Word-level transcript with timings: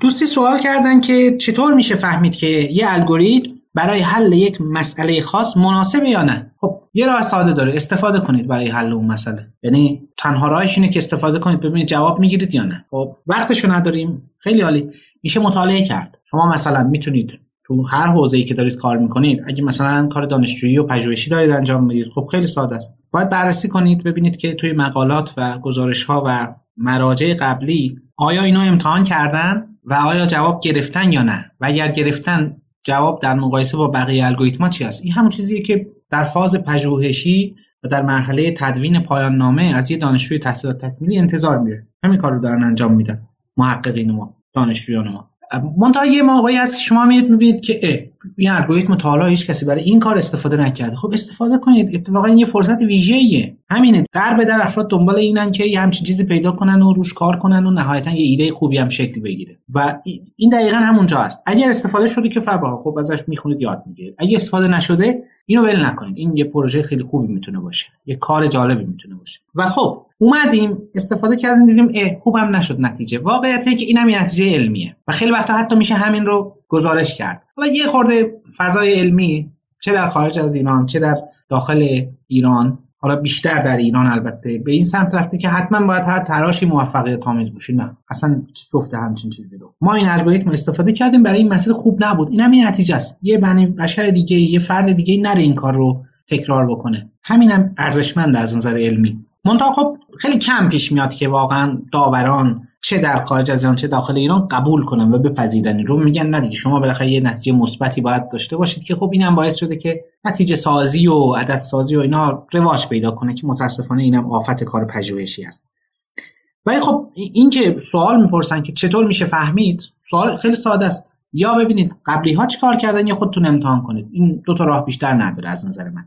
دوستی 0.00 0.26
سوال 0.26 0.58
کردن 0.58 1.00
که 1.00 1.36
چطور 1.36 1.74
میشه 1.74 1.94
فهمید 1.94 2.36
که 2.36 2.46
یه 2.46 2.84
الگوریتم 2.88 3.50
برای 3.74 4.00
حل 4.00 4.32
یک 4.32 4.60
مسئله 4.60 5.20
خاص 5.20 5.56
مناسبه 5.56 6.08
یا 6.08 6.22
نه؟ 6.22 6.50
خب 6.56 6.80
یه 6.94 7.06
راه 7.06 7.22
ساده 7.22 7.52
داره. 7.52 7.76
استفاده 7.76 8.20
کنید 8.20 8.48
برای 8.48 8.68
حل 8.68 8.92
اون 8.92 9.06
مسئله. 9.06 9.46
یعنی 9.62 10.08
تنها 10.18 10.48
راهش 10.48 10.78
اینه 10.78 10.90
که 10.90 10.98
استفاده 10.98 11.38
کنید 11.38 11.60
ببینید 11.60 11.88
جواب 11.88 12.20
می‌گیرید 12.20 12.54
یا 12.54 12.62
نه. 12.62 12.84
خب 12.90 13.16
وقتشو 13.26 13.72
نداریم. 13.72 14.30
خیلی 14.38 14.60
عالی. 14.60 14.90
میشه 15.22 15.40
مطالعه 15.40 15.84
کرد. 15.84 16.18
شما 16.30 16.48
مثلا 16.52 16.82
می‌تونید 16.84 17.40
تو 17.66 17.82
هر 17.82 18.06
حوزه‌ای 18.06 18.44
که 18.44 18.54
دارید 18.54 18.76
کار 18.76 18.98
می‌کنید 18.98 19.42
اگه 19.46 19.62
مثلا 19.62 20.06
کار 20.06 20.26
دانشجویی 20.26 20.78
و 20.78 20.82
پژوهشی 20.82 21.30
دارید 21.30 21.50
انجام 21.50 21.84
می‌دید 21.84 22.12
خب 22.14 22.28
خیلی 22.30 22.46
ساده 22.46 22.74
است. 22.74 22.98
باید 23.10 23.30
بررسی 23.30 23.68
کنید 23.68 24.04
ببینید 24.04 24.36
که 24.36 24.54
توی 24.54 24.72
مقالات 24.72 25.34
و 25.36 25.58
گزارش 25.58 26.04
ها 26.04 26.22
و 26.26 26.54
مراجع 26.76 27.34
قبلی 27.34 27.96
آیا 28.18 28.42
اینا 28.42 28.60
امتحان 28.60 29.02
کردن؟ 29.02 29.66
و 29.86 29.94
آیا 29.94 30.26
جواب 30.26 30.60
گرفتن 30.60 31.12
یا 31.12 31.22
نه؟ 31.22 31.50
و 31.60 31.66
اگر 31.66 31.88
گرفتن 31.88 32.56
جواب 32.84 33.20
در 33.22 33.34
مقایسه 33.34 33.76
با 33.76 33.88
بقیه 33.88 34.26
الگوریتما 34.26 34.68
چی 34.68 34.84
است؟ 34.84 35.02
این 35.04 35.12
همون 35.12 35.30
چیزیه 35.30 35.62
که 35.62 35.86
در 36.10 36.22
فاز 36.22 36.64
پژوهشی 36.64 37.56
و 37.82 37.88
در 37.88 38.02
مرحله 38.02 38.54
تدوین 38.56 39.00
پایان 39.00 39.36
نامه 39.36 39.62
از 39.62 39.90
یه 39.90 39.96
دانشجوی 39.96 40.38
تحصیلات 40.38 40.84
تکمیلی 40.84 41.18
انتظار 41.18 41.58
میره. 41.58 41.86
همین 42.04 42.18
کار 42.18 42.32
رو 42.32 42.40
دارن 42.40 42.62
انجام 42.62 42.92
میدن 42.92 43.22
محققین 43.56 44.10
ما 44.10 44.36
دانشجویان 44.52 45.08
ما. 45.08 45.30
منتها 45.78 46.06
یه 46.06 46.22
هست 46.60 46.76
که 46.76 46.82
شما 46.82 47.04
می‌بینید 47.04 47.60
که 47.60 47.80
این 48.36 48.50
الگوریتم 48.50 48.94
تا 48.94 49.10
حالا 49.10 49.26
هیچ 49.26 49.46
کسی 49.46 49.66
برای 49.66 49.82
این 49.82 50.00
کار 50.00 50.16
استفاده 50.16 50.56
نکرده. 50.56 50.96
خب 50.96 51.10
استفاده 51.12 51.58
کنید. 51.58 51.94
اتفاقا 51.94 52.26
این 52.26 52.38
یه 52.38 52.46
فرصت 52.46 52.82
ویژه‌ایه. 52.82 53.56
همینه. 53.70 54.04
در 54.12 54.36
به 54.36 54.44
در 54.44 54.62
افراد 54.62 54.90
دنبال 54.90 55.16
اینن 55.16 55.52
که 55.52 55.64
یه 55.64 55.80
همچین 55.80 56.06
چیزی 56.06 56.24
پیدا 56.24 56.52
کنن 56.52 56.82
و 56.82 56.92
روش 56.92 57.12
کار 57.12 57.36
کنن 57.36 57.66
و 57.66 57.70
نهایتا 57.70 58.10
یه 58.10 58.22
ایده 58.22 58.52
خوبی 58.52 58.78
هم 58.78 58.88
شکل 58.88 59.20
بگیره. 59.20 59.58
و 59.74 59.98
این 60.36 60.50
دقیقا 60.50 60.76
همونجا 60.76 61.18
است. 61.18 61.42
اگر 61.46 61.68
استفاده 61.68 62.06
شده 62.06 62.28
که 62.28 62.40
فبا 62.40 62.82
خب 62.84 62.98
ازش 62.98 63.22
می‌خونید 63.26 63.60
یاد 63.60 63.82
می‌گیرید. 63.86 64.14
اگه 64.18 64.34
استفاده 64.34 64.68
نشده 64.68 65.22
اینو 65.46 65.62
ول 65.62 65.84
نکنید. 65.84 66.16
این 66.16 66.36
یه 66.36 66.44
پروژه 66.44 66.82
خیلی 66.82 67.02
خوبی 67.02 67.26
می‌تونه 67.32 67.60
باشه. 67.60 67.86
یه 68.06 68.16
کار 68.16 68.46
جالبی 68.46 68.84
می‌تونه 68.84 69.14
باشه. 69.14 69.40
و 69.54 69.68
خب 69.68 70.02
اومدیم. 70.18 70.78
استفاده 70.94 71.36
کردیم 71.36 71.66
دیدیم 71.66 71.90
اه 71.94 72.20
خوبم 72.20 72.56
نشد 72.56 72.76
نتیجه. 72.80 73.18
واقعیت 73.18 73.64
که 73.64 73.84
اینم 73.84 74.08
یه 74.08 74.22
نتیجه 74.22 74.54
علمیه. 74.54 74.96
و 75.08 75.12
خیلی 75.12 75.30
وقتا 75.30 75.54
حتی 75.54 75.76
میشه 75.76 75.94
همین 75.94 76.26
رو 76.26 76.55
گزارش 76.68 77.14
کرد. 77.14 77.42
حالا 77.56 77.72
یه 77.72 77.86
خورده 77.86 78.32
فضای 78.56 79.00
علمی 79.00 79.52
چه 79.80 79.92
در 79.92 80.08
خارج 80.08 80.38
از 80.38 80.54
ایران 80.54 80.86
چه 80.86 80.98
در 80.98 81.16
داخل 81.48 82.06
ایران 82.26 82.78
حالا 82.98 83.16
بیشتر 83.16 83.58
در 83.58 83.76
ایران 83.76 84.06
البته 84.06 84.58
به 84.58 84.72
این 84.72 84.84
سمت 84.84 85.14
رفته 85.14 85.38
که 85.38 85.48
حتما 85.48 85.86
باید 85.86 86.04
هر 86.04 86.24
تراشی 86.24 86.66
موفقیت 86.66 87.26
آمیز 87.26 87.54
باشه 87.54 87.72
نه. 87.72 87.96
اصلا 88.10 88.42
گفته 88.72 88.96
همچین 88.96 89.30
چیزی 89.30 89.58
رو. 89.58 89.74
ما 89.80 89.94
این 89.94 90.08
الگوریتم 90.08 90.50
استفاده 90.50 90.92
کردیم 90.92 91.22
برای 91.22 91.38
این 91.38 91.52
مسئله 91.52 91.74
خوب 91.74 92.04
نبود. 92.04 92.30
این 92.30 92.40
هم 92.40 92.68
نتیجه 92.68 92.96
است. 92.96 93.18
یه 93.22 93.38
بنی 93.38 93.66
بشر 93.66 94.06
دیگه 94.06 94.36
یه 94.36 94.58
فرد 94.58 94.92
دیگه 94.92 95.20
نره 95.20 95.42
این 95.42 95.54
کار 95.54 95.74
رو 95.74 96.04
تکرار 96.28 96.66
بکنه. 96.66 97.10
همینم 97.22 97.74
ارزشمند 97.78 98.36
از 98.36 98.56
نظر 98.56 98.76
علمی. 98.76 99.24
منتها 99.44 99.72
خب 99.72 99.96
خیلی 100.18 100.38
کم 100.38 100.68
پیش 100.68 100.92
میاد 100.92 101.14
که 101.14 101.28
واقعا 101.28 101.78
داوران 101.92 102.68
چه 102.82 102.98
در 102.98 103.24
خارج 103.24 103.50
از 103.50 103.62
ایران 103.62 103.76
چه 103.76 103.88
داخل 103.88 104.16
ایران 104.16 104.48
قبول 104.48 104.84
کنن 104.84 105.12
و 105.12 105.18
بپذیرن. 105.18 105.86
رو 105.86 106.04
میگن 106.04 106.26
نه 106.26 106.40
دیگه 106.40 106.54
شما 106.54 106.80
بالاخره 106.80 107.10
یه 107.10 107.20
نتیجه 107.20 107.52
مثبتی 107.52 108.00
باید 108.00 108.28
داشته 108.28 108.56
باشید 108.56 108.84
که 108.84 108.94
خب 108.94 109.10
اینم 109.12 109.34
باعث 109.34 109.54
شده 109.54 109.76
که 109.76 110.04
نتیجه 110.24 110.56
سازی 110.56 111.08
و 111.08 111.32
عدد 111.32 111.58
سازی 111.58 111.96
و 111.96 112.00
اینا 112.00 112.46
رواج 112.52 112.88
پیدا 112.88 113.10
کنه 113.10 113.34
که 113.34 113.46
متاسفانه 113.46 114.02
اینم 114.02 114.30
آفت 114.30 114.64
کار 114.64 114.84
پژوهشی 114.84 115.44
است. 115.44 115.64
ولی 116.66 116.80
خب 116.80 117.10
این 117.14 117.50
که 117.50 117.78
سوال 117.78 118.22
می‌پرسن 118.22 118.62
که 118.62 118.72
چطور 118.72 119.06
میشه 119.06 119.24
فهمید 119.24 119.82
سوال 120.10 120.36
خیلی 120.36 120.54
ساده 120.54 120.86
است. 120.86 121.12
یا 121.32 121.54
ببینید 121.54 121.96
قبلی 122.06 122.32
ها 122.32 122.46
چی 122.46 122.60
کار 122.60 122.76
کردن 122.76 123.06
یا 123.06 123.14
خودتون 123.14 123.46
امتحان 123.46 123.82
کنید. 123.82 124.08
این 124.12 124.42
دو 124.44 124.54
تا 124.54 124.64
راه 124.64 124.84
بیشتر 124.84 125.12
نداره 125.12 125.50
از 125.50 125.66
نظر 125.66 125.88
من. 125.88 126.04